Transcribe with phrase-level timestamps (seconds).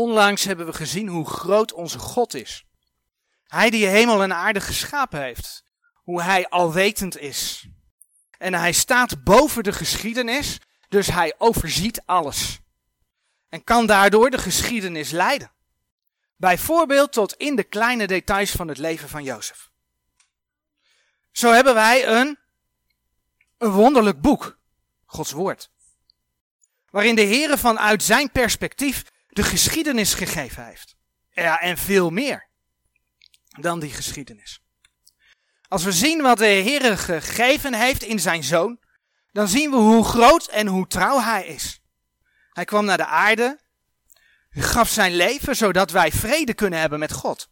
[0.00, 2.64] Onlangs hebben we gezien hoe groot onze God is.
[3.46, 5.64] Hij die hemel en aarde geschapen heeft.
[5.94, 7.68] Hoe hij alwetend is.
[8.38, 10.58] En hij staat boven de geschiedenis,
[10.88, 12.58] dus hij overziet alles.
[13.48, 15.52] En kan daardoor de geschiedenis leiden.
[16.36, 19.70] Bijvoorbeeld tot in de kleine details van het leven van Jozef.
[21.32, 22.38] Zo hebben wij een,
[23.58, 24.58] een wonderlijk boek,
[25.04, 25.70] Gods Woord.
[26.90, 30.96] Waarin de Heer vanuit zijn perspectief de geschiedenis gegeven heeft.
[31.30, 32.48] Ja, en veel meer
[33.60, 34.62] dan die geschiedenis.
[35.68, 38.78] Als we zien wat de Heer gegeven heeft in zijn zoon,
[39.32, 41.80] dan zien we hoe groot en hoe trouw hij is.
[42.50, 43.60] Hij kwam naar de aarde,
[44.50, 47.50] gaf zijn leven zodat wij vrede kunnen hebben met God.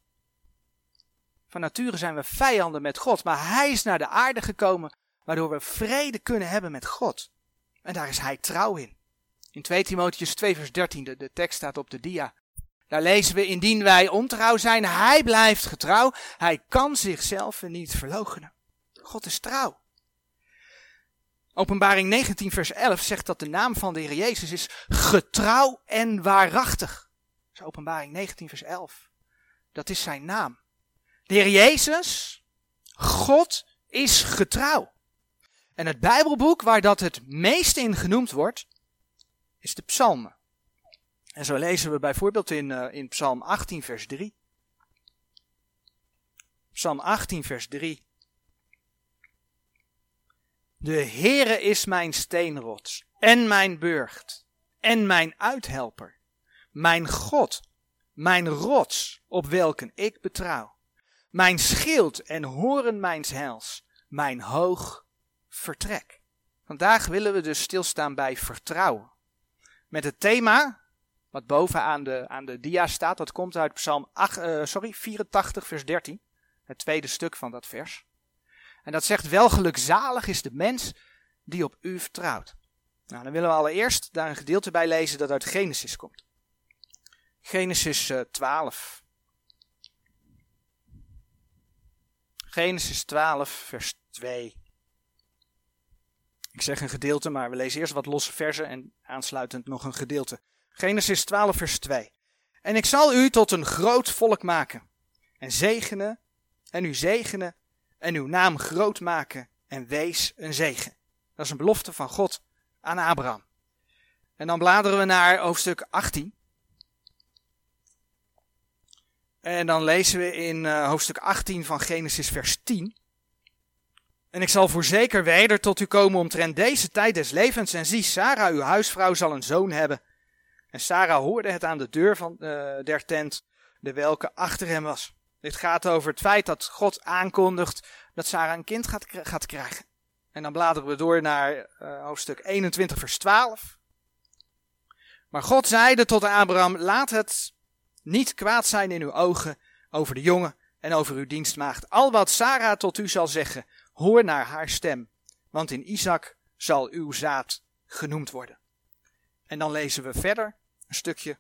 [1.49, 5.51] Van nature zijn we vijanden met God, maar hij is naar de aarde gekomen waardoor
[5.51, 7.31] we vrede kunnen hebben met God.
[7.83, 8.98] En daar is hij trouw in.
[9.51, 12.35] In 2 Timotheus 2 vers 13, de, de tekst staat op de dia.
[12.89, 16.13] Daar lezen we, indien wij ontrouw zijn, hij blijft getrouw.
[16.37, 18.53] Hij kan zichzelf niet verloochenen.
[19.03, 19.81] God is trouw.
[21.53, 26.23] Openbaring 19 vers 11 zegt dat de naam van de Heer Jezus is getrouw en
[26.23, 27.11] waarachtig.
[27.47, 29.09] Dat is openbaring 19 vers 11.
[29.73, 30.59] Dat is zijn naam.
[31.25, 32.43] De Heer Jezus,
[32.93, 34.93] God is getrouw.
[35.75, 38.67] En het Bijbelboek waar dat het meest in genoemd wordt,
[39.59, 40.37] is de psalmen.
[41.33, 44.37] En zo lezen we bijvoorbeeld in, uh, in Psalm 18, vers 3.
[46.73, 48.07] Psalm 18, vers 3.
[50.77, 54.47] De Heere is mijn steenrots en mijn burcht
[54.81, 56.19] en mijn uithelper,
[56.71, 57.61] mijn God,
[58.13, 60.77] mijn rots op welken ik betrouw,
[61.31, 65.07] mijn schild en horen mijns heils, mijn hoog
[65.49, 66.21] vertrek.
[66.65, 69.13] Vandaag willen we dus stilstaan bij vertrouwen.
[69.89, 70.81] Met het thema
[71.31, 75.67] wat bovenaan de, aan de dia staat, dat komt uit Psalm 8, uh, sorry, 84,
[75.67, 76.21] vers 13.
[76.65, 78.07] Het tweede stuk van dat vers.
[78.83, 80.93] En dat zegt, welgelukzalig is de mens
[81.45, 82.55] die op u vertrouwt.
[83.07, 86.25] Nou, dan willen we allereerst daar een gedeelte bij lezen dat uit Genesis komt.
[87.41, 89.03] Genesis uh, 12.
[92.37, 94.68] Genesis 12, vers 2.
[96.51, 99.95] Ik zeg een gedeelte, maar we lezen eerst wat losse versen en aansluitend nog een
[99.95, 100.41] gedeelte.
[100.71, 102.13] Genesis 12, vers 2.
[102.63, 104.83] En ik zal u tot een groot volk maken,
[105.39, 106.21] en zegenen,
[106.71, 107.57] en u zegenen,
[107.99, 110.97] en uw naam groot maken, en wees een zegen.
[111.35, 112.43] Dat is een belofte van God
[112.81, 113.45] aan Abraham.
[114.37, 116.35] En dan bladeren we naar hoofdstuk 18.
[119.41, 122.97] En dan lezen we in uh, hoofdstuk 18 van Genesis vers 10.
[124.39, 127.73] En ik zal voorzeker weder tot u komen omtrent deze tijd des levens.
[127.73, 130.01] En zie, Sarah, uw huisvrouw, zal een zoon hebben.
[130.71, 132.49] En Sarah hoorde het aan de deur van, uh,
[132.83, 133.45] der tent,
[133.81, 135.15] de welke achter hem was.
[135.41, 139.85] Dit gaat over het feit dat God aankondigt dat Sarah een kind gaat, gaat krijgen.
[140.33, 143.79] En dan bladeren we door naar uh, hoofdstuk 21, vers 12.
[145.29, 147.53] Maar God zeide tot Abraham: Laat het
[148.03, 149.59] niet kwaad zijn in uw ogen
[149.91, 151.91] over de jongen en over uw dienstmaagd.
[151.91, 153.67] Al wat Sarah tot u zal zeggen,
[153.99, 155.09] hoor naar haar stem.
[155.51, 158.59] Want in Isaac zal uw zaad genoemd worden.
[159.47, 160.57] En dan lezen we verder
[160.89, 161.39] een stukje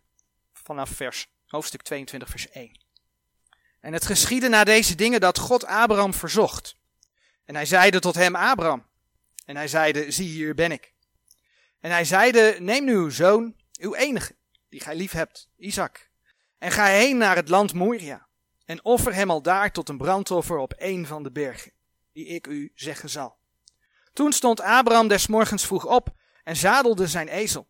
[0.52, 2.80] vanaf vers, hoofdstuk 22, vers 1.
[3.80, 6.76] En het geschiedde na deze dingen dat God Abraham verzocht.
[7.44, 8.86] En hij zeide tot hem, Abraham.
[9.44, 10.92] En hij zeide, zie hier ben ik.
[11.80, 14.36] En hij zeide, neem nu uw zoon, uw enige,
[14.68, 16.10] die gij lief hebt, Isaac.
[16.58, 18.26] En ga heen naar het land Moria.
[18.64, 21.72] En offer hem al daar tot een brandoffer op een van de bergen,
[22.18, 23.38] die ik u zeggen zal.
[24.12, 26.08] Toen stond Abraham des morgens vroeg op
[26.44, 27.68] en zadelde zijn ezel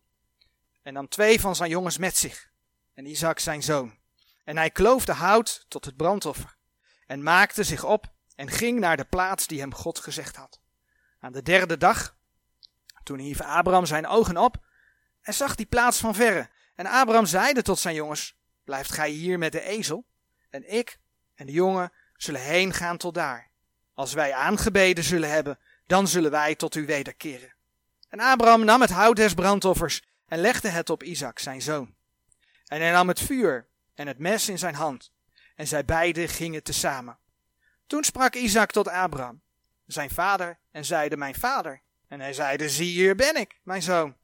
[0.81, 2.51] en nam twee van zijn jongens met zich,
[2.93, 3.97] en Isaac zijn zoon.
[4.43, 6.57] En hij kloof de hout tot het brandoffer,
[7.07, 10.61] en maakte zich op en ging naar de plaats die hem God gezegd had.
[11.19, 12.15] Aan de derde dag,
[13.03, 14.57] toen hief Abraham zijn ogen op
[15.21, 16.49] en zag die plaats van verre.
[16.75, 20.05] En Abraham zeide tot zijn jongens, blijft gij hier met de ezel,
[20.49, 20.99] en ik
[21.35, 23.48] en de jongen zullen heen gaan tot daar.
[23.99, 27.53] Als wij aangebeden zullen hebben, dan zullen wij tot u wederkeren.
[28.09, 31.95] En Abraham nam het hout des brandoffers en legde het op Isaac, zijn zoon.
[32.65, 35.11] En hij nam het vuur en het mes in zijn hand,
[35.55, 37.17] en zij beiden gingen tezamen.
[37.87, 39.41] Toen sprak Isaac tot Abraham,
[39.85, 41.81] zijn vader, en zeide, mijn vader.
[42.07, 44.15] En hij zeide, zie hier ben ik, mijn zoon.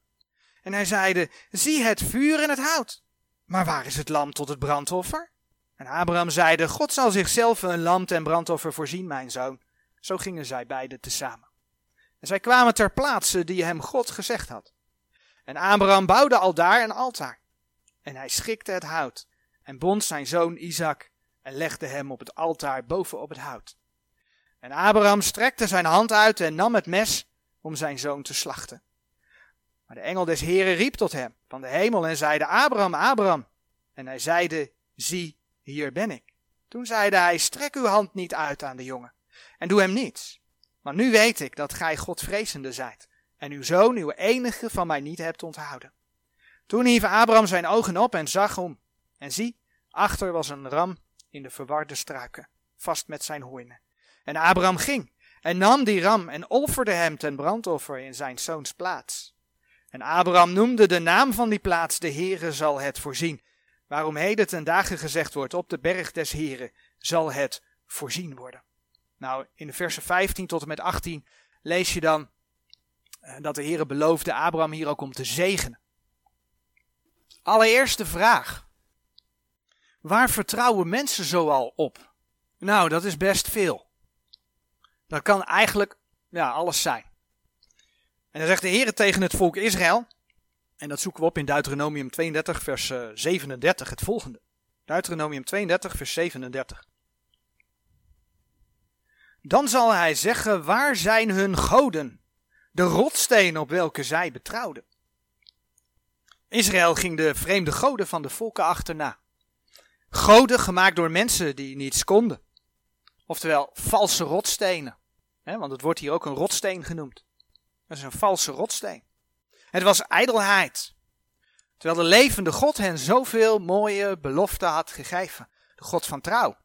[0.62, 3.04] En hij zeide, zie het vuur en het hout.
[3.46, 5.32] Maar waar is het lam tot het brandoffer?
[5.76, 9.64] En Abraham zeide, God zal zichzelf een lam ten brandoffer voorzien, mijn zoon.
[10.06, 11.48] Zo gingen zij beiden tezamen.
[12.20, 14.74] En zij kwamen ter plaatse die hem God gezegd had.
[15.44, 17.40] En Abraham bouwde al daar een altaar.
[18.02, 19.28] En hij schikte het hout
[19.64, 21.12] en bond zijn zoon Isaac
[21.42, 23.78] en legde hem op het altaar boven op het hout.
[24.60, 27.28] En Abraham strekte zijn hand uit en nam het mes
[27.62, 28.82] om zijn zoon te slachten.
[29.86, 33.48] Maar de engel des Heren riep tot hem van de hemel en zeide, Abraham, Abraham.
[33.94, 36.34] En hij zeide, zie, hier ben ik.
[36.68, 39.15] Toen zeide hij, strek uw hand niet uit aan de jongen
[39.58, 40.42] en doe hem niets.
[40.82, 45.00] Maar nu weet ik dat gij Godvrezende zijt en uw zoon, uw enige, van mij
[45.00, 45.94] niet hebt onthouden.
[46.66, 48.80] Toen hief Abraham zijn ogen op en zag om.
[49.18, 49.60] En zie,
[49.90, 50.98] achter was een ram
[51.30, 53.82] in de verwarde struiken, vast met zijn hoornen.
[54.24, 55.12] En Abraham ging
[55.42, 59.36] en nam die ram en offerde hem ten brandoffer in zijn zoons plaats.
[59.90, 63.44] En Abraham noemde de naam van die plaats, de Heere zal het voorzien.
[63.88, 68.64] Waarom heden ten dagen gezegd wordt, op de berg des Heren zal het voorzien worden.
[69.18, 71.26] Nou, in de versen 15 tot en met 18
[71.62, 72.30] lees je dan
[73.20, 75.80] eh, dat de Heere beloofde Abraham hier ook om te zegenen.
[77.44, 78.68] Allereerste vraag.
[80.02, 82.14] Waar vertrouwen mensen zoal op?
[82.58, 83.86] Nou, dat is best veel.
[85.08, 85.98] Dat kan eigenlijk
[86.30, 87.04] ja, alles zijn.
[88.32, 90.08] En dan zegt de Heer tegen het volk Israël,
[90.78, 94.42] en dat zoeken we op in Deuteronomium 32, vers 37, eh, het volgende.
[94.86, 96.86] Deuteronomium 32, vers 37.
[99.48, 102.22] Dan zal hij zeggen, waar zijn hun goden,
[102.72, 104.84] de rotstenen op welke zij betrouwden?
[106.48, 109.20] Israël ging de vreemde goden van de volken achterna.
[110.10, 112.42] Goden gemaakt door mensen die niets konden.
[113.26, 114.98] Oftewel valse rotstenen.
[115.44, 117.26] want het wordt hier ook een rotsteen genoemd.
[117.88, 119.04] Dat is een valse rotsteen.
[119.70, 120.94] Het was ijdelheid.
[121.78, 125.50] Terwijl de levende God hen zoveel mooie beloften had gegeven.
[125.76, 126.58] De God van trouw.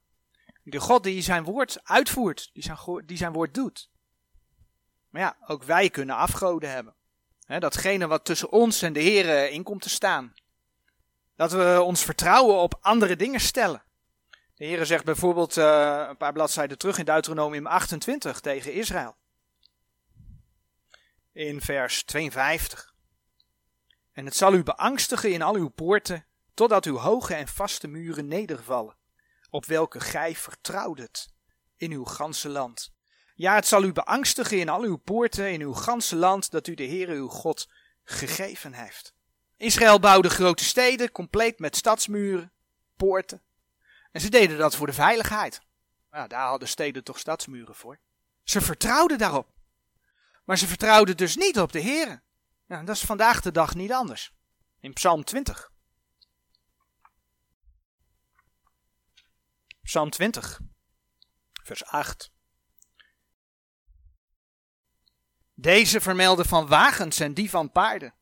[0.62, 3.90] De God die zijn woord uitvoert, die zijn, die zijn woord doet.
[5.08, 6.94] Maar ja, ook wij kunnen afgoden hebben.
[7.46, 10.34] datgene wat tussen ons en de Heer in komt te staan.
[11.36, 13.82] Dat we ons vertrouwen op andere dingen stellen.
[14.54, 19.16] De Heer zegt bijvoorbeeld uh, een paar bladzijden terug in Deuteronomium 28 tegen Israël.
[21.32, 22.94] In vers 52.
[24.12, 28.28] En het zal u beangstigen in al uw poorten, totdat uw hoge en vaste muren
[28.28, 28.98] nedervallen
[29.50, 31.32] op welke gij vertrouwdet
[31.76, 32.92] in uw ganse land.
[33.34, 36.74] Ja, het zal u beangstigen in al uw poorten, in uw ganse land, dat u
[36.74, 37.68] de Heere uw God
[38.04, 39.14] gegeven heeft.
[39.56, 42.52] Israël bouwde grote steden, compleet met stadsmuren,
[42.96, 43.42] poorten.
[44.12, 45.60] En ze deden dat voor de veiligheid.
[46.10, 47.98] Nou, daar hadden steden toch stadsmuren voor.
[48.42, 49.52] Ze vertrouwden daarop.
[50.44, 52.22] Maar ze vertrouwden dus niet op de Heere.
[52.66, 54.32] Nou, dat is vandaag de dag niet anders.
[54.80, 55.69] In Psalm 20.
[59.90, 60.60] Psalm 20,
[61.62, 62.32] vers 8.
[65.54, 68.14] Deze vermelden van wagens en die van paarden.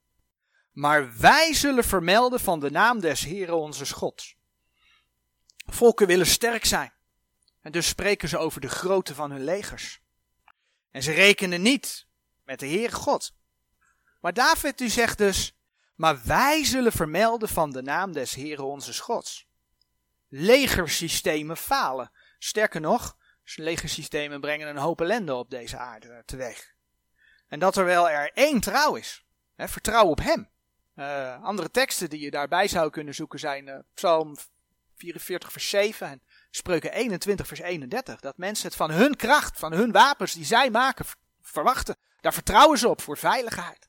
[0.73, 4.37] Maar wij zullen vermelden van de naam des Heeren onze Gods.
[5.67, 6.93] Volken willen sterk zijn.
[7.61, 10.00] En dus spreken ze over de grootte van hun legers.
[10.91, 12.06] En ze rekenen niet
[12.44, 13.35] met de Heere God.
[14.21, 15.56] Maar David u zegt dus,
[15.94, 19.48] maar wij zullen vermelden van de naam des Heeren onze Gods
[20.28, 22.10] legersystemen falen.
[22.38, 23.16] Sterker nog,
[23.56, 26.75] legersystemen brengen een hoop ellende op deze aarde teweeg.
[27.48, 29.25] En dat er wel er één trouw is.
[29.54, 30.48] Hè, op hem.
[30.94, 34.37] Uh, andere teksten die je daarbij zou kunnen zoeken zijn uh, Psalm
[34.97, 38.20] 44 vers 7 en Spreuken 21 vers 31.
[38.20, 41.04] Dat mensen het van hun kracht, van hun wapens die zij maken,
[41.40, 41.97] verwachten.
[42.20, 43.88] Daar vertrouwen ze op voor veiligheid.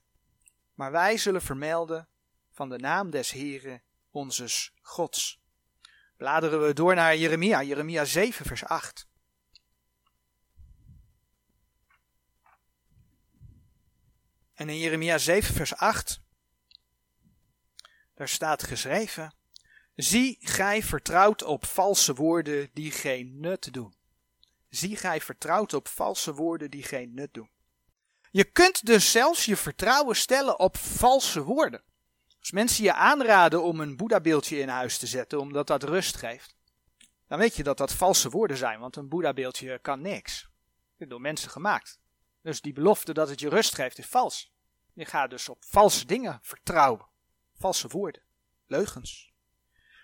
[0.74, 2.08] Maar wij zullen vermelden
[2.52, 3.82] van de naam des Heren,
[4.12, 5.40] onzes Gods
[6.20, 9.08] bladeren we door naar Jeremia, Jeremia 7, vers 8.
[14.54, 16.22] En in Jeremia 7, vers 8,
[18.14, 19.34] daar staat geschreven:
[19.96, 23.94] Zie, gij vertrouwt op valse woorden die geen nut doen.
[24.70, 27.50] Zie, gij vertrouwt op valse woorden die geen nut doen.
[28.32, 31.84] Je kunt dus zelfs je vertrouwen stellen op valse woorden.
[32.40, 36.56] Als mensen je aanraden om een Boeddha-beeldje in huis te zetten, omdat dat rust geeft,
[37.28, 40.42] dan weet je dat dat valse woorden zijn, want een Boeddha-beeldje kan niks.
[40.42, 42.00] Het is door mensen gemaakt.
[42.42, 44.54] Dus die belofte dat het je rust geeft is vals.
[44.94, 47.06] Je gaat dus op valse dingen vertrouwen.
[47.58, 48.22] Valse woorden.
[48.68, 49.32] Leugens.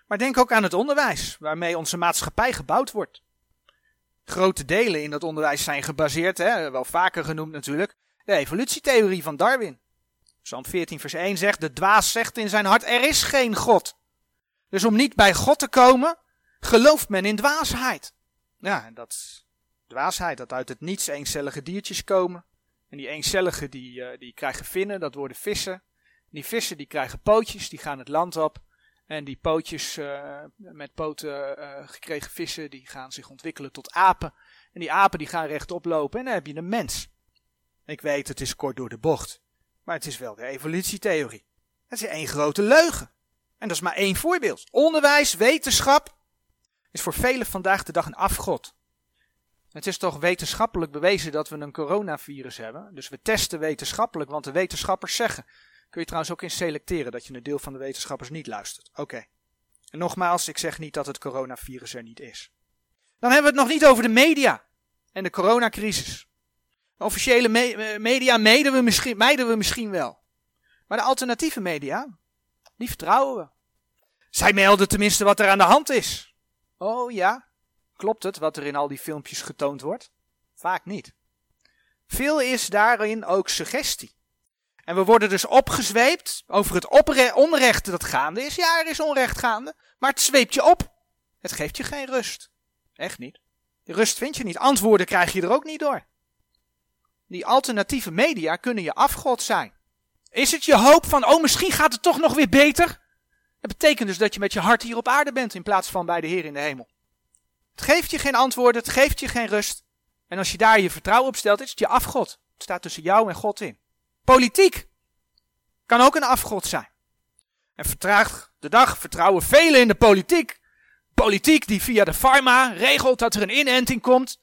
[0.06, 3.22] Maar denk ook aan het onderwijs, waarmee onze maatschappij gebouwd wordt.
[4.24, 9.36] Grote delen in dat onderwijs zijn gebaseerd, hè, wel vaker genoemd natuurlijk, de evolutietheorie van
[9.36, 9.80] Darwin.
[10.46, 13.96] Psalm 14, vers 1 zegt: De dwaas zegt in zijn hart: Er is geen God.
[14.68, 16.18] Dus om niet bij God te komen,
[16.60, 18.14] gelooft men in dwaasheid.
[18.58, 19.44] Ja, dat
[19.86, 22.44] dwaasheid, dat uit het niets eencellige diertjes komen.
[22.88, 25.82] En die eencellige die, uh, die krijgen vinnen, dat worden vissen.
[26.30, 28.58] die vissen die krijgen pootjes, die gaan het land op.
[29.06, 34.34] En die pootjes uh, met poten uh, gekregen vissen, die gaan zich ontwikkelen tot apen.
[34.72, 37.08] En die apen die gaan rechtop lopen en dan heb je een mens.
[37.84, 39.44] Ik weet, het is kort door de bocht.
[39.86, 41.44] Maar het is wel de evolutietheorie.
[41.88, 43.10] Het is één grote leugen.
[43.58, 44.70] En dat is maar één voorbeeld.
[44.70, 46.16] Onderwijs, wetenschap
[46.90, 48.74] is voor velen vandaag de dag een afgod.
[49.70, 52.94] Het is toch wetenschappelijk bewezen dat we een coronavirus hebben.
[52.94, 55.44] Dus we testen wetenschappelijk, want de wetenschappers zeggen.
[55.90, 58.90] Kun je trouwens ook in selecteren dat je een deel van de wetenschappers niet luistert.
[58.94, 59.24] Oké.
[59.90, 62.52] En nogmaals, ik zeg niet dat het coronavirus er niet is.
[63.18, 64.64] Dan hebben we het nog niet over de media
[65.12, 66.25] en de coronacrisis.
[66.96, 70.18] De officiële me media mijden we, misschien, mijden we misschien wel.
[70.86, 72.18] Maar de alternatieve media,
[72.76, 73.48] die vertrouwen we.
[74.30, 76.34] Zij melden tenminste wat er aan de hand is.
[76.78, 77.48] Oh ja,
[77.96, 80.10] klopt het wat er in al die filmpjes getoond wordt?
[80.54, 81.14] Vaak niet.
[82.06, 84.14] Veel is daarin ook suggestie.
[84.84, 86.88] En we worden dus opgezweept over het
[87.34, 88.54] onrecht dat gaande is.
[88.54, 90.94] Ja, er is onrecht gaande, maar het zweept je op.
[91.38, 92.50] Het geeft je geen rust.
[92.94, 93.40] Echt niet.
[93.84, 94.58] Die rust vind je niet.
[94.58, 96.06] Antwoorden krijg je er ook niet door.
[97.26, 99.72] Die alternatieve media kunnen je afgod zijn.
[100.30, 102.86] Is het je hoop van, oh misschien gaat het toch nog weer beter?
[103.60, 106.06] Dat betekent dus dat je met je hart hier op aarde bent in plaats van
[106.06, 106.88] bij de Heer in de hemel.
[107.74, 109.84] Het geeft je geen antwoorden, het geeft je geen rust.
[110.28, 112.30] En als je daar je vertrouwen op stelt, is het je afgod.
[112.30, 113.78] Het staat tussen jou en God in.
[114.24, 114.88] Politiek
[115.86, 116.88] kan ook een afgod zijn.
[117.74, 120.58] En vertraagt de dag vertrouwen velen in de politiek.
[121.14, 124.40] Politiek die via de pharma regelt dat er een inenting komt.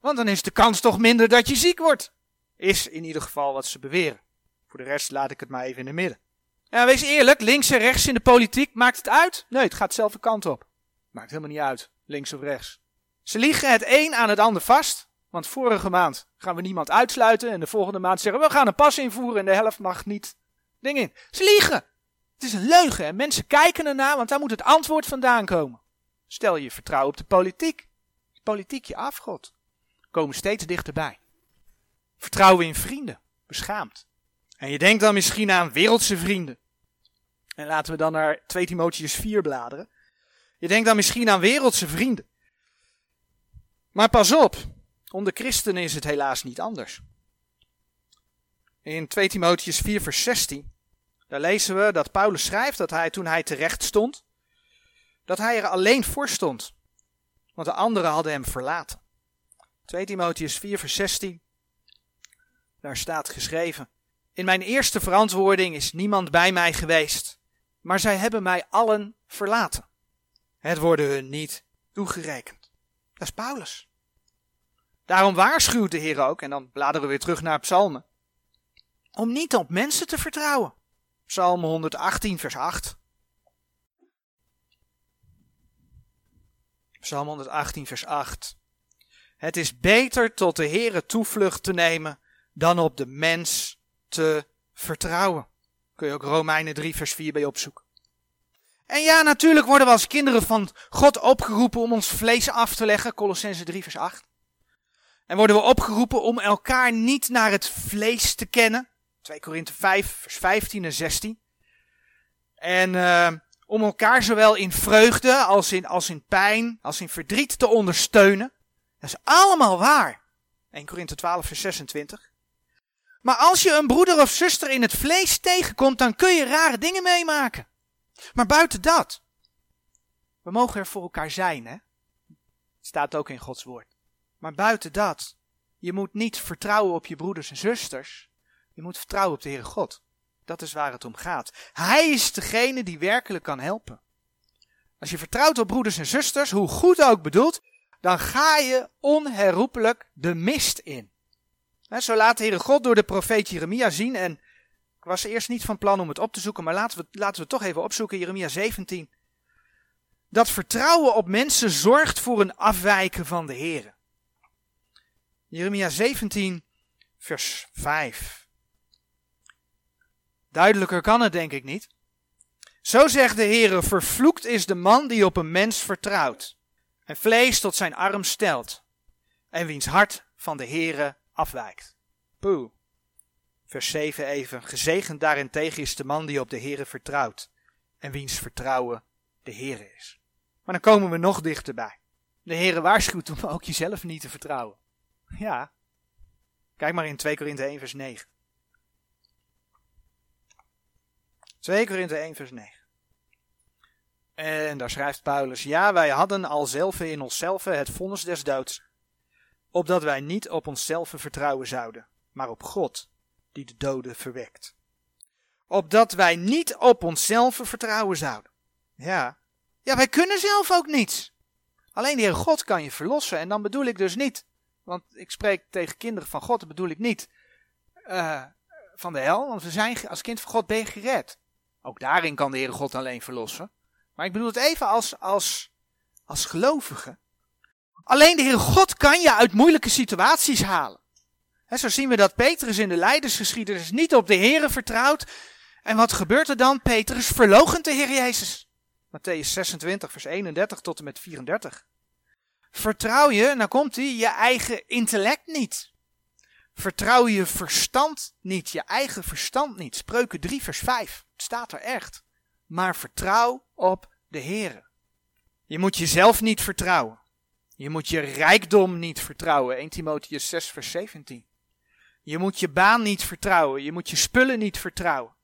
[0.00, 2.12] Want dan is de kans toch minder dat je ziek wordt.
[2.56, 4.20] Is in ieder geval wat ze beweren.
[4.66, 6.18] Voor de rest laat ik het maar even in de midden.
[6.64, 9.46] Ja, wees eerlijk, links en rechts in de politiek, maakt het uit?
[9.48, 10.66] Nee, het gaat dezelfde kant op.
[11.10, 12.80] Maakt helemaal niet uit, links of rechts.
[13.22, 15.08] Ze liegen het een aan het ander vast.
[15.30, 18.74] Want vorige maand gaan we niemand uitsluiten en de volgende maand zeggen we gaan een
[18.74, 20.36] pas invoeren en de helft mag niet
[20.80, 21.12] ding in.
[21.30, 21.84] Ze liegen.
[22.34, 25.80] Het is een leugen en mensen kijken ernaar, want daar moet het antwoord vandaan komen.
[26.26, 27.88] Stel je vertrouwen op de politiek.
[28.42, 29.52] Politiek je afgod.
[30.10, 31.18] Komen steeds dichterbij.
[32.18, 33.20] Vertrouwen in vrienden.
[33.46, 34.06] Beschaamd.
[34.56, 36.58] En je denkt dan misschien aan wereldse vrienden.
[37.54, 39.88] En laten we dan naar 2 Timotheus 4 bladeren.
[40.58, 42.26] Je denkt dan misschien aan wereldse vrienden.
[43.92, 44.56] Maar pas op,
[45.10, 47.00] onder christenen is het helaas niet anders.
[48.82, 50.72] In 2 Timotheus 4 vers 16,
[51.28, 54.24] daar lezen we dat Paulus schrijft dat hij toen hij terecht stond,
[55.24, 56.72] dat hij er alleen voor stond,
[57.54, 59.00] want de anderen hadden hem verlaten.
[59.88, 61.42] 2 Timotheus 4 vers 16,
[62.80, 63.88] daar staat geschreven,
[64.32, 67.40] in mijn eerste verantwoording is niemand bij mij geweest,
[67.80, 69.88] maar zij hebben mij allen verlaten.
[70.58, 72.70] Het worden hun niet toegerekend.
[73.14, 73.88] Dat is Paulus.
[75.04, 78.06] Daarom waarschuwt de Heer ook, en dan bladeren we weer terug naar Psalmen,
[79.10, 80.74] om niet op mensen te vertrouwen.
[81.26, 82.96] Psalm 118, vers 8.
[87.00, 88.57] Psalm 118, vers 8.
[89.38, 92.18] Het is beter tot de Heere toevlucht te nemen
[92.52, 95.46] dan op de mens te vertrouwen.
[95.94, 97.84] Kun je ook Romeinen 3, vers 4 bij opzoeken.
[98.86, 102.86] En ja, natuurlijk worden we als kinderen van God opgeroepen om ons vlees af te
[102.86, 103.14] leggen.
[103.14, 104.24] Colossense 3, vers 8.
[105.26, 108.88] En worden we opgeroepen om elkaar niet naar het vlees te kennen.
[109.22, 111.40] 2 Korinthe 5, vers 15 en 16.
[112.54, 113.30] En uh,
[113.66, 118.52] om elkaar zowel in vreugde als in, als in pijn, als in verdriet te ondersteunen.
[118.98, 120.22] Dat is allemaal waar.
[120.70, 122.30] 1 Korinthe 12, vers 26.
[123.20, 126.78] Maar als je een broeder of zuster in het vlees tegenkomt, dan kun je rare
[126.78, 127.68] dingen meemaken.
[128.32, 129.22] Maar buiten dat,
[130.42, 131.76] we mogen er voor elkaar zijn, hè?
[132.80, 133.96] Staat ook in Gods woord.
[134.38, 135.36] Maar buiten dat,
[135.78, 138.30] je moet niet vertrouwen op je broeders en zusters.
[138.74, 140.02] Je moet vertrouwen op de Heere God.
[140.44, 141.70] Dat is waar het om gaat.
[141.72, 144.00] Hij is degene die werkelijk kan helpen.
[144.98, 147.60] Als je vertrouwt op broeders en zusters, hoe goed ook bedoeld,
[148.00, 151.10] dan ga je onherroepelijk de mist in.
[151.98, 154.32] Zo laat de Heere God door de profeet Jeremia zien, en
[154.98, 157.34] ik was eerst niet van plan om het op te zoeken, maar laten we, laten
[157.34, 159.10] we het toch even opzoeken, Jeremia 17.
[160.28, 163.94] Dat vertrouwen op mensen zorgt voor een afwijken van de Heere.
[165.46, 166.64] Jeremia 17,
[167.18, 168.46] vers 5.
[170.48, 171.88] Duidelijker kan het denk ik niet.
[172.82, 176.57] Zo zegt de Heere, vervloekt is de man die op een mens vertrouwt
[177.08, 178.84] en vlees tot zijn arm stelt
[179.48, 181.96] en wiens hart van de Heere afwijkt.
[182.38, 182.70] Poeh.
[183.64, 184.62] Vers 7 even.
[184.62, 187.50] Gezegend daarentegen is de man die op de Heere vertrouwt
[187.98, 189.04] en wiens vertrouwen
[189.42, 190.20] de Heere is.
[190.62, 192.00] Maar dan komen we nog dichterbij.
[192.42, 194.78] De Heere waarschuwt om ook jezelf niet te vertrouwen.
[195.38, 195.72] Ja.
[196.76, 198.28] Kijk maar in 2 Korinthe 1 vers 9.
[201.60, 202.77] 2 Korinthe 1 vers 9.
[204.38, 208.82] En daar schrijft Paulus, ja, wij hadden al zelf in onszelf het vonnis des doods,
[209.70, 213.08] opdat wij niet op onszelf vertrouwen zouden, maar op God,
[213.52, 214.76] die de doden verwekt.
[215.66, 218.50] Opdat wij niet op onszelf vertrouwen zouden.
[218.94, 219.38] Ja,
[219.82, 221.34] ja, wij kunnen zelf ook niets.
[221.92, 223.38] Alleen de Heer God kan je verlossen.
[223.38, 224.44] En dan bedoel ik dus niet,
[224.82, 227.28] want ik spreek tegen kinderen van God, dat bedoel ik niet
[228.06, 228.44] uh,
[228.94, 229.48] van de hel.
[229.48, 231.38] Want we zijn als kind van God ben je gered.
[231.82, 233.70] Ook daarin kan de Heere God alleen verlossen.
[234.18, 235.70] Maar ik bedoel het even als, als,
[236.24, 237.18] als gelovige.
[238.04, 241.00] Alleen de Heere God kan je uit moeilijke situaties halen.
[241.68, 245.26] Zo zien we dat Petrus in de leidersgeschiedenis niet op de Heere vertrouwt.
[245.82, 246.82] En wat gebeurt er dan?
[246.82, 248.68] Petrus verloochent de Heer Jezus.
[249.06, 251.86] Matthäus 26, vers 31 tot en met 34.
[252.70, 255.92] Vertrouw je, nou komt hij, je eigen intellect niet.
[256.74, 259.96] Vertrouw je verstand niet, je eigen verstand niet.
[259.96, 261.24] Spreuken 3, vers 5.
[261.32, 262.26] Het staat er echt.
[262.68, 264.88] Maar vertrouw op de Heer.
[265.66, 267.20] Je moet jezelf niet vertrouwen.
[267.76, 269.76] Je moet je rijkdom niet vertrouwen.
[269.76, 271.46] 1 Timotheus 6, vers 17.
[272.22, 273.82] Je moet je baan niet vertrouwen.
[273.82, 275.34] Je moet je spullen niet vertrouwen.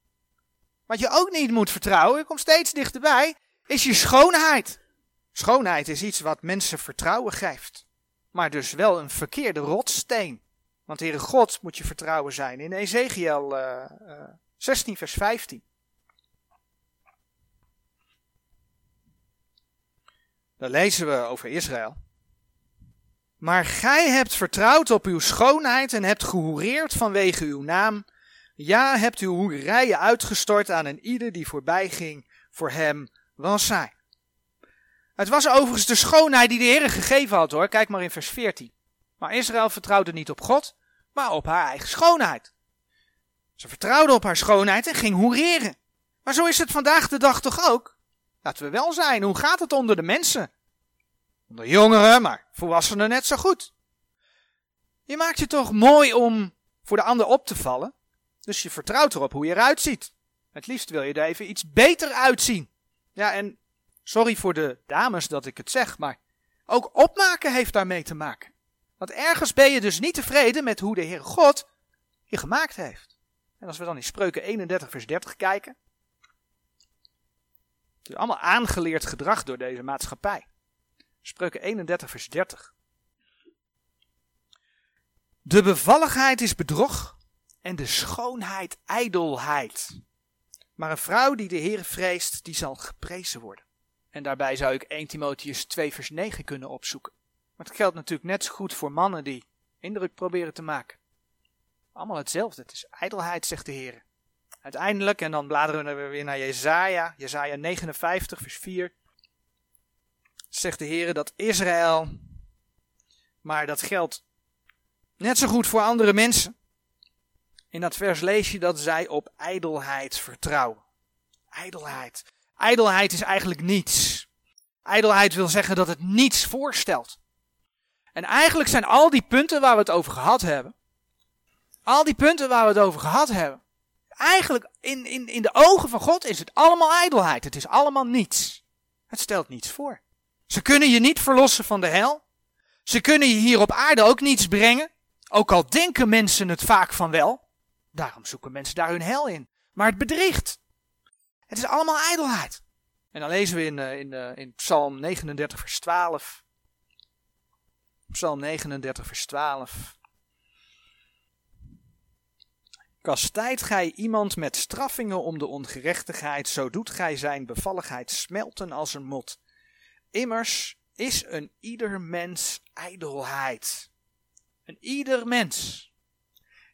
[0.87, 3.35] Wat je ook niet moet vertrouwen, je komt steeds dichterbij,
[3.67, 4.81] is je schoonheid.
[5.33, 7.87] Schoonheid is iets wat mensen vertrouwen geeft.
[8.31, 10.43] Maar dus wel een verkeerde rotsteen.
[10.85, 12.61] Want Heere God moet je vertrouwen zijn.
[12.61, 14.23] In Ezekiel uh, uh,
[14.57, 15.63] 16 vers 15.
[20.65, 21.97] Daar lezen we over Israël.
[23.39, 28.05] Maar gij hebt vertrouwd op uw schoonheid en hebt gehoereerd vanwege uw naam.
[28.55, 32.31] Ja, hebt uw hoerijen uitgestort aan een ieder die voorbij ging.
[32.51, 33.93] Voor hem was zij.
[35.15, 37.69] Het was overigens de schoonheid die de Heer gegeven had hoor.
[37.69, 38.73] Kijk maar in vers 14.
[39.19, 40.77] Maar Israël vertrouwde niet op God,
[41.13, 42.55] maar op haar eigen schoonheid.
[43.55, 45.77] Ze vertrouwde op haar schoonheid en ging hoereren.
[46.23, 47.97] Maar zo is het vandaag de dag toch ook?
[48.43, 50.53] Laten we wel zijn, hoe gaat het onder de mensen?
[51.49, 53.73] Onder jongeren, maar volwassenen net zo goed.
[55.05, 57.95] Je maakt je toch mooi om voor de ander op te vallen,
[58.41, 60.13] dus je vertrouwt erop hoe je eruit ziet.
[60.53, 62.71] Het liefst wil je er even iets beter uitzien.
[63.13, 63.59] Ja, en
[64.03, 66.19] sorry voor de dames dat ik het zeg, maar
[66.67, 68.53] ook opmaken heeft daarmee te maken.
[68.97, 71.69] Want ergens ben je dus niet tevreden met hoe de Heer God
[72.25, 73.17] je gemaakt heeft.
[73.59, 75.77] En als we dan in Spreuken 31 vers 30 kijken.
[77.99, 80.47] Het is allemaal aangeleerd gedrag door deze maatschappij.
[81.27, 82.75] Spreuken 31 vers 30.
[85.43, 87.19] De bevalligheid is bedrog
[87.61, 90.01] en de schoonheid ijdelheid.
[90.75, 93.65] Maar een vrouw die de Heer vreest, die zal geprezen worden.
[94.11, 97.13] En daarbij zou ik 1 Timotheus 2 vers 9 kunnen opzoeken.
[97.57, 99.45] Maar het geldt natuurlijk net zo goed voor mannen die
[99.79, 100.99] indruk proberen te maken.
[101.93, 104.05] Allemaal hetzelfde, het is ijdelheid, zegt de Heer.
[104.61, 108.93] Uiteindelijk, en dan bladeren we weer naar Jezaja, Jezaja 59 vers 4,
[110.57, 112.09] zegt de Heer dat Israël,
[113.41, 114.25] maar dat geldt
[115.17, 116.57] net zo goed voor andere mensen,
[117.69, 120.83] in dat vers lees je dat zij op ijdelheid vertrouwen.
[121.51, 122.25] Ijdelheid.
[122.57, 124.29] Ijdelheid is eigenlijk niets.
[124.83, 127.19] Ijdelheid wil zeggen dat het niets voorstelt.
[128.13, 130.75] En eigenlijk zijn al die punten waar we het over gehad hebben,
[131.83, 133.63] al die punten waar we het over gehad hebben,
[134.09, 137.45] eigenlijk in, in, in de ogen van God is het allemaal ijdelheid.
[137.45, 138.65] Het is allemaal niets.
[139.07, 140.03] Het stelt niets voor.
[140.47, 142.25] Ze kunnen je niet verlossen van de hel.
[142.83, 144.93] Ze kunnen je hier op aarde ook niets brengen.
[145.29, 147.49] Ook al denken mensen het vaak van wel.
[147.91, 149.49] Daarom zoeken mensen daar hun hel in.
[149.73, 150.59] Maar het bedriegt.
[151.47, 152.63] Het is allemaal ijdelheid.
[153.11, 156.45] En dan lezen we in, uh, in, uh, in Psalm 39, vers 12.
[158.11, 159.99] Psalm 39, vers 12.
[163.01, 168.95] Kastijdt gij iemand met straffingen om de ongerechtigheid, zo doet gij zijn bevalligheid smelten als
[168.95, 169.39] een mot.
[170.15, 173.91] Immers is een ieder mens ijdelheid.
[174.65, 175.93] Een ieder mens.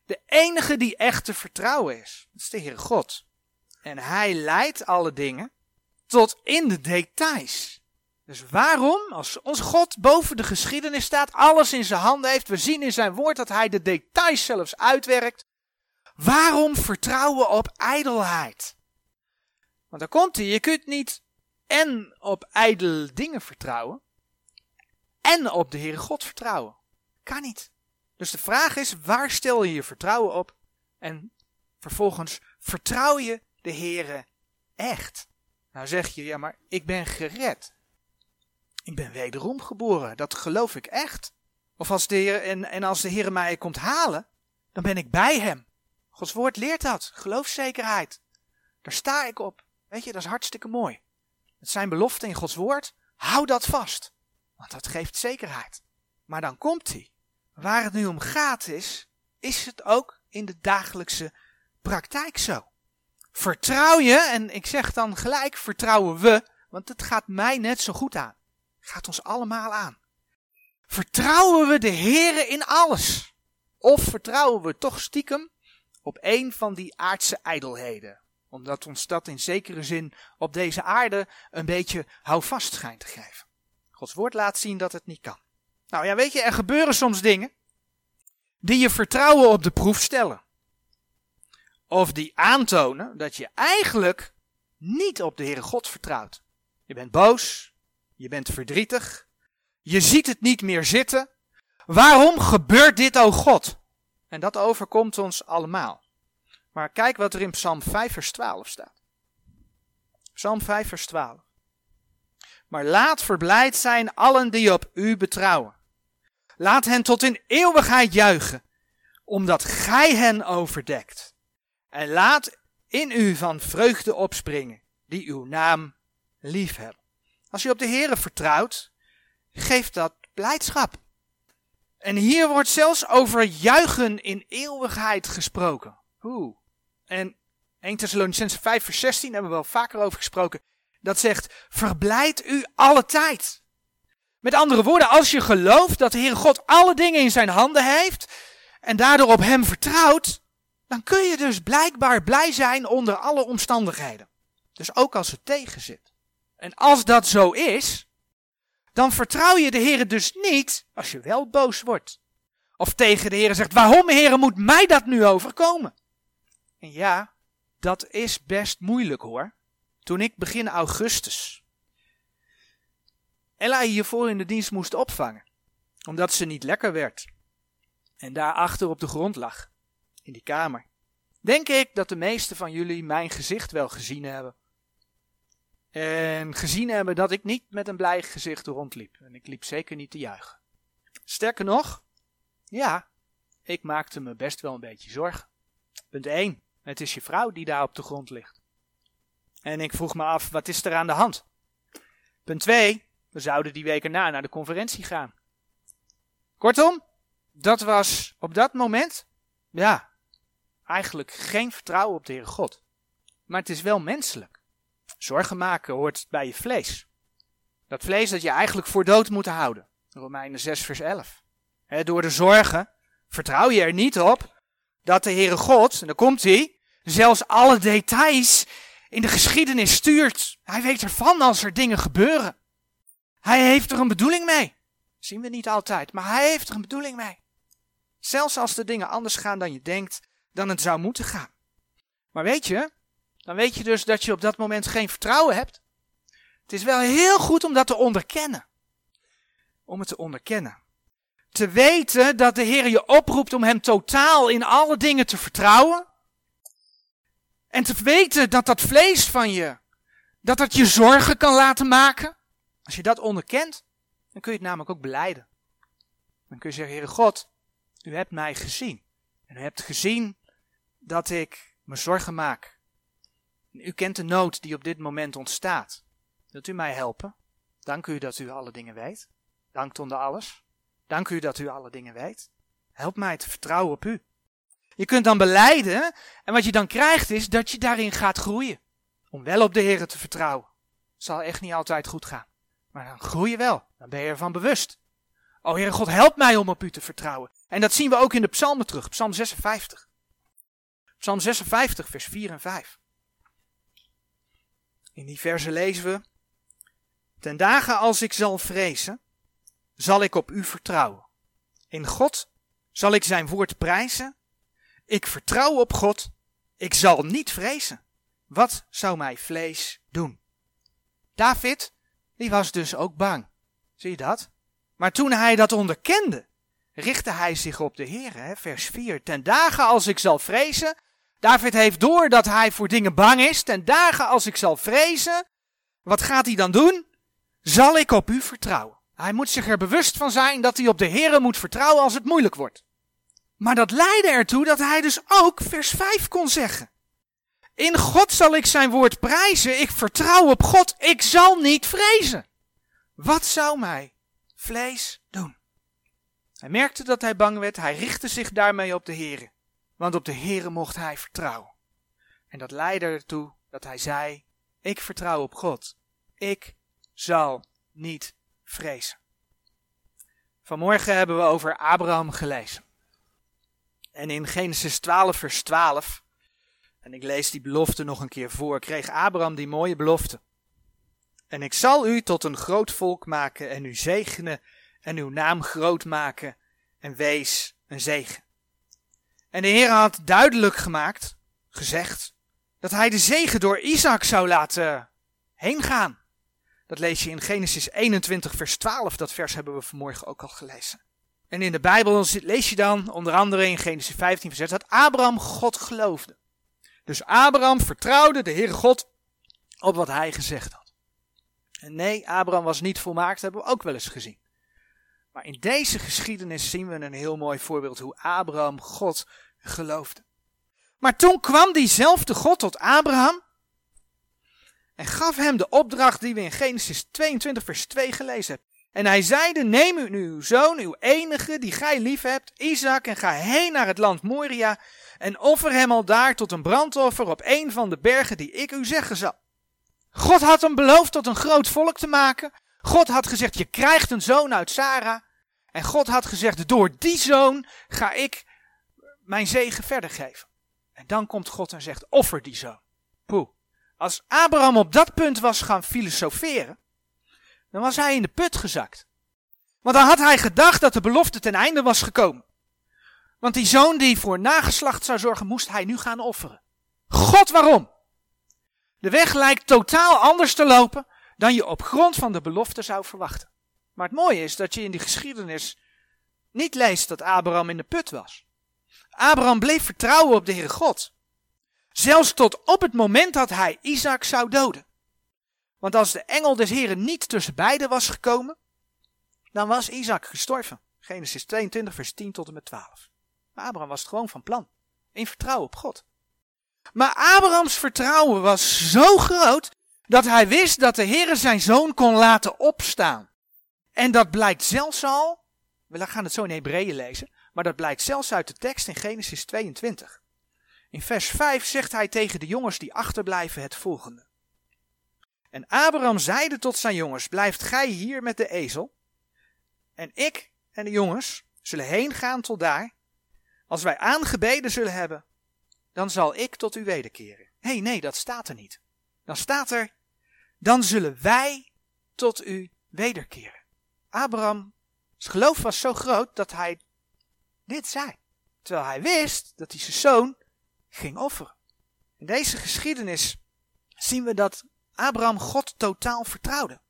[0.05, 3.24] De enige die echt te vertrouwen is, dat is de Heere God.
[3.83, 5.53] En hij leidt alle dingen
[6.07, 7.83] tot in de details.
[8.24, 12.57] Dus waarom, als onze God boven de geschiedenis staat, alles in zijn handen heeft, we
[12.57, 15.46] zien in zijn woord dat hij de details zelfs uitwerkt,
[16.14, 18.76] waarom vertrouwen op ijdelheid?
[19.88, 21.22] Want daar komt hij, je kunt niet
[21.70, 24.00] en op ijdele dingen vertrouwen,
[25.20, 26.76] en op de Heere God vertrouwen.
[27.22, 27.70] Kan niet.
[28.16, 30.56] Dus de vraag is, waar stel je je vertrouwen op?
[30.98, 31.33] En
[31.78, 34.26] vervolgens, vertrouw je de Heere
[34.76, 35.28] echt?
[35.72, 37.74] Nou zeg je, ja maar ik ben gered.
[38.83, 41.33] Ik ben wederom geboren, dat geloof ik echt.
[41.76, 44.26] Of als de Heer, en, en als de Heer mij komt halen,
[44.72, 45.66] dan ben ik bij hem.
[46.09, 48.20] Gods woord leert dat, geloofszekerheid.
[48.83, 49.64] Daar sta ik op.
[49.88, 51.00] Weet je, dat is hartstikke mooi.
[51.61, 52.94] Het zijn beloften in Gods woord.
[53.16, 54.12] Hou dat vast.
[54.57, 55.83] Want dat geeft zekerheid.
[56.25, 57.11] Maar dan komt hij.
[57.53, 61.33] Waar het nu om gaat is, is het ook in de dagelijkse
[61.83, 62.64] praktijk zo.
[63.33, 67.92] Vertrouw je, en ik zeg dan gelijk vertrouwen we, want het gaat mij net zo
[67.92, 68.37] goed aan.
[68.81, 69.99] Gaat ons allemaal aan.
[70.87, 73.35] Vertrouwen we de Here in alles?
[73.79, 75.51] Of vertrouwen we toch stiekem
[76.03, 78.20] op een van die aardse ijdelheden?
[78.50, 83.46] Omdat ons dat in zekere zin op deze aarde een beetje houvast schijnt te geven.
[83.90, 85.38] Gods woord laat zien dat het niet kan.
[85.86, 87.52] Nou ja, weet je, er gebeuren soms dingen
[88.58, 90.42] die je vertrouwen op de proef stellen.
[91.86, 94.34] Of die aantonen dat je eigenlijk
[94.76, 96.42] niet op de Heere God vertrouwt.
[96.84, 97.74] Je bent boos,
[98.16, 99.26] je bent verdrietig,
[99.80, 101.30] je ziet het niet meer zitten.
[101.86, 103.78] Waarom gebeurt dit, o God?
[104.28, 106.02] En dat overkomt ons allemaal.
[106.72, 109.02] Maar kijk wat er in Psalm 5 vers 12 staat.
[110.33, 111.40] Psalm 5 vers 12.
[112.68, 115.74] Maar laat verblijd zijn allen die op u betrouwen.
[116.56, 118.62] Laat hen tot in eeuwigheid juichen,
[119.24, 121.35] omdat gij hen overdekt.
[121.88, 125.94] En laat in u van vreugde opspringen, die uw naam
[126.38, 127.02] lief hebben.
[127.48, 128.92] Als je op de Heere vertrouwt,
[129.52, 130.94] geeft dat blijdschap.
[131.98, 135.98] En hier wordt zelfs over juichen in eeuwigheid gesproken.
[136.18, 136.60] Hoe?
[137.11, 137.37] En
[137.81, 140.61] 1 Thessalonicense 5 vers 16 hebben we wel vaker over gesproken.
[141.01, 143.62] Dat zegt, verblijd u alle tijd.
[144.38, 147.99] Met andere woorden, als je gelooft dat de Heere God alle dingen in zijn handen
[147.99, 148.33] heeft
[148.81, 150.42] en daardoor op hem vertrouwt,
[150.87, 154.29] dan kun je dus blijkbaar blij zijn onder alle omstandigheden.
[154.73, 156.12] Dus ook als het tegen zit.
[156.57, 158.07] En als dat zo is,
[158.92, 162.20] dan vertrouw je de Heer dus niet als je wel boos wordt.
[162.77, 165.94] Of tegen de Heer zegt, waarom Heer moet mij dat nu overkomen?
[166.80, 167.34] En ja,
[167.78, 169.54] dat is best moeilijk hoor.
[169.98, 171.60] Toen ik begin augustus
[173.60, 175.44] Ella hiervoor in de dienst moest opvangen,
[176.08, 177.26] omdat ze niet lekker werd
[178.16, 179.70] en daar achter op de grond lag,
[180.22, 180.86] in die kamer.
[181.40, 184.54] Denk ik dat de meesten van jullie mijn gezicht wel gezien hebben.
[185.90, 189.16] En gezien hebben dat ik niet met een blij gezicht rondliep.
[189.20, 190.60] En ik liep zeker niet te juichen.
[191.24, 192.04] Sterker nog,
[192.64, 193.08] ja,
[193.62, 195.48] ik maakte me best wel een beetje zorgen.
[196.08, 196.62] Punt 1.
[196.90, 198.61] Het is je vrouw die daar op de grond ligt.
[199.62, 201.46] En ik vroeg me af, wat is er aan de hand?
[202.44, 203.05] Punt 2.
[203.29, 205.35] We zouden die week erna naar de conferentie gaan.
[206.59, 207.05] Kortom,
[207.53, 209.26] dat was op dat moment,
[209.70, 210.11] ja,
[210.85, 212.83] eigenlijk geen vertrouwen op de Heere God.
[213.44, 214.61] Maar het is wel menselijk.
[215.18, 217.09] Zorgen maken hoort bij je vlees.
[217.88, 219.88] Dat vlees dat je eigenlijk voor dood moet houden.
[220.11, 221.42] Romeinen 6 vers 11.
[222.05, 222.90] door de zorgen
[223.29, 224.62] vertrouw je er niet op
[225.03, 228.66] dat de Heere God, en dan komt hij, zelfs alle details
[229.08, 230.58] in de geschiedenis stuurt.
[230.62, 232.56] Hij weet ervan als er dingen gebeuren.
[233.40, 234.74] Hij heeft er een bedoeling mee.
[235.18, 237.38] Zien we niet altijd, maar hij heeft er een bedoeling mee.
[238.20, 240.20] Zelfs als de dingen anders gaan dan je denkt,
[240.52, 241.50] dan het zou moeten gaan.
[242.30, 242.90] Maar weet je,
[243.36, 245.80] dan weet je dus dat je op dat moment geen vertrouwen hebt.
[246.62, 248.66] Het is wel heel goed om dat te onderkennen.
[249.84, 250.78] Om het te onderkennen.
[251.50, 256.06] Te weten dat de Heer je oproept om Hem totaal in alle dingen te vertrouwen.
[257.70, 259.78] En te weten dat dat vlees van je,
[260.40, 262.37] dat dat je zorgen kan laten maken.
[262.83, 263.85] Als je dat onderkent,
[264.30, 265.48] dan kun je het namelijk ook beleiden.
[266.48, 267.50] Dan kun je zeggen, Heere God,
[268.02, 269.02] u hebt mij gezien.
[269.46, 270.37] En u hebt gezien
[270.98, 272.78] dat ik me zorgen maak.
[273.72, 276.04] U kent de nood die op dit moment ontstaat.
[276.48, 277.35] Wilt u mij helpen?
[277.80, 279.28] Dank u dat u alle dingen weet.
[279.72, 280.64] Dank onder alles.
[281.06, 282.50] Dank u dat u alle dingen weet.
[282.92, 284.22] Help mij te vertrouwen op u.
[285.00, 286.12] Je kunt dan beleiden
[286.44, 288.80] en wat je dan krijgt is dat je daarin gaat groeien.
[289.30, 290.68] Om wel op de Heer te vertrouwen.
[291.14, 292.46] Het zal echt niet altijd goed gaan.
[292.90, 293.84] Maar dan groei je wel.
[293.98, 294.98] Dan ben je ervan bewust.
[295.62, 297.50] O Heere God, help mij om op u te vertrouwen.
[297.68, 299.08] En dat zien we ook in de psalmen terug.
[299.08, 300.08] Psalm 56.
[301.18, 302.98] Psalm 56, vers 4 en 5.
[305.12, 306.20] In die verse lezen we:
[307.38, 309.20] Ten dagen als ik zal vrezen,
[309.94, 311.26] zal ik op u vertrouwen.
[311.88, 312.50] In God
[312.92, 314.34] zal ik zijn woord prijzen.
[315.11, 316.31] Ik vertrouw op God.
[316.77, 318.01] Ik zal niet vrezen.
[318.46, 320.40] Wat zou mij vlees doen?
[321.35, 321.92] David,
[322.37, 323.49] die was dus ook bang.
[323.94, 324.51] Zie je dat?
[324.96, 326.46] Maar toen hij dat onderkende,
[326.92, 328.57] richtte hij zich op de Heer.
[328.57, 329.23] Vers 4.
[329.23, 330.96] Ten dagen als ik zal vrezen,
[331.38, 333.62] David heeft door dat hij voor dingen bang is.
[333.62, 335.46] Ten dagen als ik zal vrezen,
[336.03, 337.07] wat gaat hij dan doen?
[337.61, 338.99] Zal ik op u vertrouwen?
[339.14, 342.14] Hij moet zich er bewust van zijn dat hij op de Heere moet vertrouwen als
[342.14, 342.85] het moeilijk wordt.
[343.61, 346.90] Maar dat leidde ertoe dat hij dus ook vers 5 kon zeggen.
[347.75, 349.81] In God zal ik zijn woord prijzen.
[349.81, 350.94] Ik vertrouw op God.
[350.99, 352.46] Ik zal niet vrezen.
[353.14, 354.14] Wat zou mij
[354.55, 355.57] vlees doen?
[356.55, 357.77] Hij merkte dat hij bang werd.
[357.77, 359.53] Hij richtte zich daarmee op de Heer.
[359.96, 361.75] Want op de Heer mocht hij vertrouwen.
[362.49, 364.44] En dat leidde ertoe dat hij zei:
[364.81, 365.96] Ik vertrouw op God.
[366.35, 366.75] Ik
[367.12, 369.18] zal niet vrezen.
[370.62, 372.88] Vanmorgen hebben we over Abraham gelezen.
[374.12, 376.23] En in Genesis 12, vers 12,
[377.01, 380.40] en ik lees die belofte nog een keer voor, kreeg Abraham die mooie belofte.
[381.49, 384.61] En ik zal u tot een groot volk maken en u zegenen
[385.01, 386.57] en uw naam groot maken
[386.99, 388.44] en wees een zegen.
[389.51, 391.37] En de Heer had duidelijk gemaakt,
[391.70, 392.35] gezegd,
[392.79, 395.11] dat hij de zegen door Isaac zou laten
[395.55, 396.18] heen gaan.
[396.87, 399.16] Dat lees je in Genesis 21, vers 12.
[399.16, 401.01] Dat vers hebben we vanmorgen ook al gelezen.
[401.50, 404.88] En in de Bijbel lees je dan onder andere in Genesis 15, vers 6 dat
[404.88, 406.36] Abraham God geloofde.
[407.04, 409.08] Dus Abraham vertrouwde de Heere God
[409.78, 410.92] op wat hij gezegd had.
[411.80, 414.38] En nee, Abraham was niet volmaakt, hebben we ook wel eens gezien.
[415.32, 419.26] Maar in deze geschiedenis zien we een heel mooi voorbeeld hoe Abraham God
[419.58, 420.24] geloofde.
[420.98, 423.42] Maar toen kwam diezelfde God tot Abraham
[424.94, 428.69] en gaf hem de opdracht die we in Genesis 22 vers 2 gelezen hebben.
[428.92, 433.07] En hij zeide, neem u nu uw zoon, uw enige, die gij lief hebt, Isaac,
[433.07, 434.79] en ga heen naar het land Moria,
[435.18, 438.72] en offer hem al daar tot een brandoffer op een van de bergen die ik
[438.72, 439.35] u zeggen zal.
[440.11, 442.53] God had hem beloofd tot een groot volk te maken.
[442.81, 445.20] God had gezegd, je krijgt een zoon uit Sarah.
[445.70, 448.44] En God had gezegd, door die zoon ga ik
[449.18, 450.48] mijn zegen verder geven.
[450.92, 452.81] En dan komt God en zegt, offer die zoon.
[453.26, 453.48] Poeh.
[453.96, 456.79] Als Abraham op dat punt was gaan filosoferen,
[457.70, 459.06] dan was hij in de put gezakt.
[459.80, 462.44] Want dan had hij gedacht dat de belofte ten einde was gekomen.
[463.38, 466.62] Want die zoon die voor nageslacht zou zorgen, moest hij nu gaan offeren.
[467.09, 467.90] God waarom?
[468.98, 471.06] De weg lijkt totaal anders te lopen
[471.37, 473.50] dan je op grond van de belofte zou verwachten.
[473.92, 475.78] Maar het mooie is dat je in die geschiedenis
[476.50, 478.44] niet leest dat Abraham in de put was.
[479.11, 481.12] Abraham bleef vertrouwen op de Heere God.
[481.90, 484.87] Zelfs tot op het moment dat hij Isaac zou doden.
[485.80, 488.56] Want als de engel des Heren niet tussen beiden was gekomen,
[489.52, 490.80] dan was Isaac gestorven.
[490.98, 493.08] Genesis 22, vers 10 tot en met 12.
[493.52, 494.68] Maar Abraham was het gewoon van plan.
[495.12, 496.04] In vertrouwen op God.
[496.92, 499.70] Maar Abrahams vertrouwen was zo groot
[500.06, 503.30] dat hij wist dat de Heer zijn zoon kon laten opstaan.
[503.92, 505.44] En dat blijkt zelfs al,
[505.86, 508.94] we gaan het zo in Hebreeën lezen, maar dat blijkt zelfs uit de tekst in
[508.94, 510.20] Genesis 22.
[510.90, 514.26] In vers 5 zegt hij tegen de jongens die achterblijven het volgende.
[515.50, 518.94] En Abraham zeide tot zijn jongens, blijft gij hier met de ezel,
[519.94, 522.94] en ik en de jongens zullen heen gaan tot daar.
[523.66, 525.24] Als wij aangebeden zullen hebben,
[525.92, 527.48] dan zal ik tot u wederkeren.
[527.58, 528.80] Hé, hey, nee, dat staat er niet.
[529.24, 529.94] Dan staat er,
[530.58, 531.72] dan zullen wij
[532.14, 533.62] tot u wederkeren.
[534.08, 534.72] Abrahams
[535.18, 536.80] geloof was zo groot dat hij
[537.64, 538.14] dit zei.
[538.62, 540.36] Terwijl hij wist dat hij zijn zoon
[540.88, 541.54] ging offeren.
[542.16, 543.36] In deze geschiedenis
[543.88, 544.64] zien we dat
[545.00, 546.80] Abraham God totaal vertrouwde.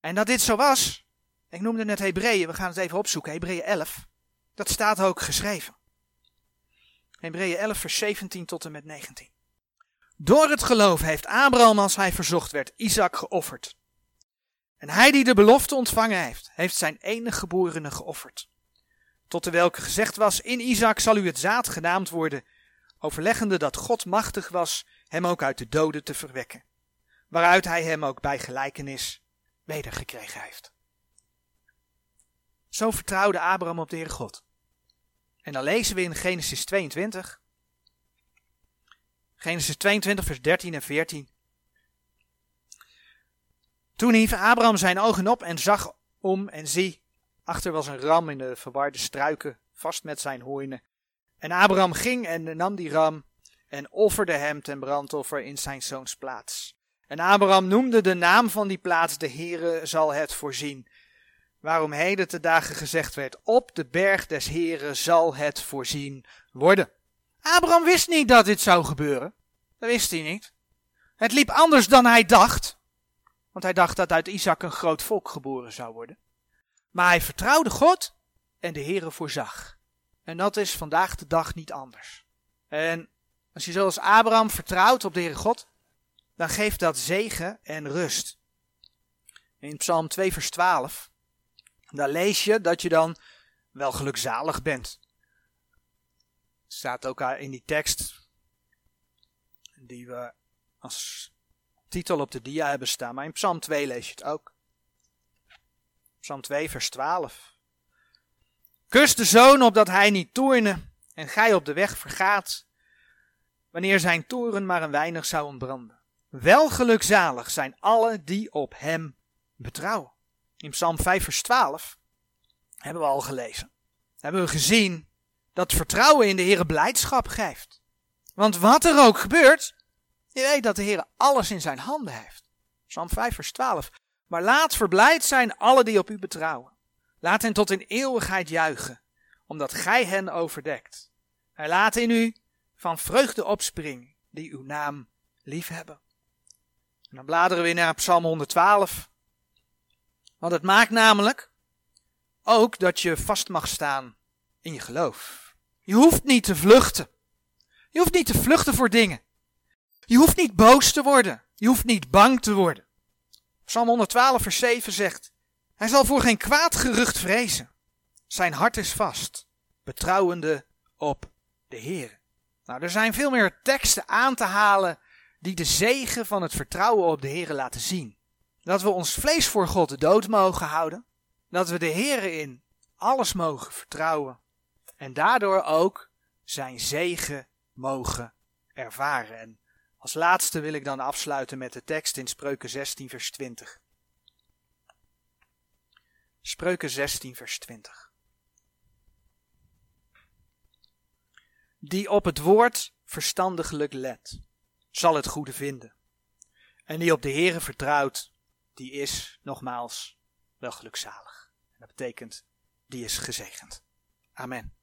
[0.00, 1.06] En dat dit zo was,
[1.48, 4.06] ik noemde net Hebreeën, we gaan het even opzoeken, Hebreeën 11.
[4.54, 5.76] Dat staat ook geschreven.
[7.10, 9.28] Hebreeën 11 vers 17 tot en met 19.
[10.16, 13.76] Door het geloof heeft Abraham als hij verzocht werd Isaac geofferd.
[14.76, 18.48] En hij die de belofte ontvangen heeft, heeft zijn enige geborene geofferd.
[19.28, 22.44] Tot de welke gezegd was, in Isaac zal u het zaad genaamd worden,
[22.98, 26.64] overleggende dat God machtig was hem ook uit de doden te verwekken,
[27.28, 29.22] waaruit hij hem ook bij gelijkenis
[29.64, 30.72] wedergekregen heeft.
[32.68, 34.44] Zo vertrouwde Abraham op de Heer God.
[35.42, 37.40] En dan lezen we in Genesis 22,
[39.36, 41.28] Genesis 22, vers 13 en 14.
[43.96, 47.02] Toen hief Abraham zijn ogen op en zag om en zie,
[47.44, 50.82] achter was een ram in de verwarde struiken, vast met zijn hoornen.
[51.38, 53.24] En Abraham ging en nam die ram
[53.68, 56.75] en offerde hem ten brandoffer in zijn zoons plaats.
[57.06, 60.86] En Abraham noemde de naam van die plaats, de Heere zal het voorzien.
[61.60, 66.90] Waarom heden te dagen gezegd werd, op de berg des Heren zal het voorzien worden.
[67.40, 69.34] Abraham wist niet dat dit zou gebeuren.
[69.78, 70.52] Dat wist hij niet.
[71.16, 72.78] Het liep anders dan hij dacht.
[73.52, 76.18] Want hij dacht dat uit Isaac een groot volk geboren zou worden.
[76.90, 78.14] Maar hij vertrouwde God
[78.60, 79.76] en de Heere voorzag.
[80.24, 82.24] En dat is vandaag de dag niet anders.
[82.68, 83.08] En
[83.52, 85.68] als je zoals Abraham vertrouwt op de Heere God,
[86.36, 88.38] dan geeft dat zegen en rust.
[89.58, 91.10] In Psalm 2 vers 12,
[91.90, 93.16] daar lees je dat je dan
[93.70, 95.00] wel gelukzalig bent.
[96.66, 98.24] Staat ook in die tekst.
[99.74, 100.32] die we
[100.78, 101.32] als
[101.88, 103.14] titel op de dia hebben staan.
[103.14, 104.54] Maar in Psalm 2 lees je het ook.
[106.20, 107.54] Psalm 2, vers 12.
[108.88, 110.82] Kus de zoon opdat hij niet toorne
[111.14, 112.66] en gij op de weg vergaat,
[113.70, 115.95] wanneer zijn toren maar een weinig zou ontbranden.
[116.40, 119.16] Wel gelukzalig zijn alle die op hem
[119.54, 120.12] betrouwen.
[120.56, 121.98] In Psalm 5, vers 12
[122.76, 123.70] hebben we al gelezen.
[124.20, 125.08] Hebben we gezien
[125.52, 127.82] dat vertrouwen in de Heer blijdschap geeft.
[128.34, 129.74] Want wat er ook gebeurt,
[130.28, 132.50] je weet dat de Heer alles in zijn handen heeft.
[132.86, 133.90] Psalm 5, vers 12.
[134.26, 136.72] Maar laat verblijd zijn alle die op u betrouwen.
[137.20, 139.00] Laat hen tot in eeuwigheid juichen,
[139.46, 141.10] omdat gij hen overdekt.
[141.52, 142.36] Hij laat in u
[142.74, 145.08] van vreugde opspringen, die uw naam
[145.42, 146.00] liefhebben.
[147.10, 149.10] En dan bladeren we naar Psalm 112.
[150.38, 151.50] Want het maakt namelijk
[152.42, 154.16] ook dat je vast mag staan
[154.60, 155.54] in je geloof.
[155.80, 157.08] Je hoeft niet te vluchten.
[157.90, 159.20] Je hoeft niet te vluchten voor dingen.
[160.00, 161.42] Je hoeft niet boos te worden.
[161.54, 162.84] Je hoeft niet bang te worden.
[163.64, 165.32] Psalm 112, vers 7 zegt:
[165.74, 167.70] Hij zal voor geen kwaad gerucht vrezen.
[168.26, 169.46] Zijn hart is vast,
[169.84, 170.66] betrouwende
[170.96, 171.30] op
[171.68, 172.20] de Heer.
[172.64, 174.98] Nou, er zijn veel meer teksten aan te halen
[175.46, 178.18] die de zegen van het vertrouwen op de Heer laten zien.
[178.60, 181.06] Dat we ons vlees voor God dood mogen houden.
[181.48, 182.62] Dat we de Heer in
[182.94, 184.40] alles mogen vertrouwen.
[184.96, 186.10] En daardoor ook
[186.44, 188.34] zijn zegen mogen
[188.72, 189.38] ervaren.
[189.38, 189.60] En
[189.96, 193.80] als laatste wil ik dan afsluiten met de tekst in Spreuken 16, vers 20.
[196.40, 198.10] Spreuken 16, vers 20.
[201.78, 204.45] Die op het woord verstandiglijk let,
[204.98, 205.94] zal het goede vinden.
[206.84, 208.32] En die op de Heere vertrouwt,
[208.74, 210.18] die is, nogmaals,
[210.56, 211.50] wel gelukzalig.
[211.72, 212.46] En dat betekent,
[212.86, 213.84] die is gezegend.
[214.32, 214.75] Amen.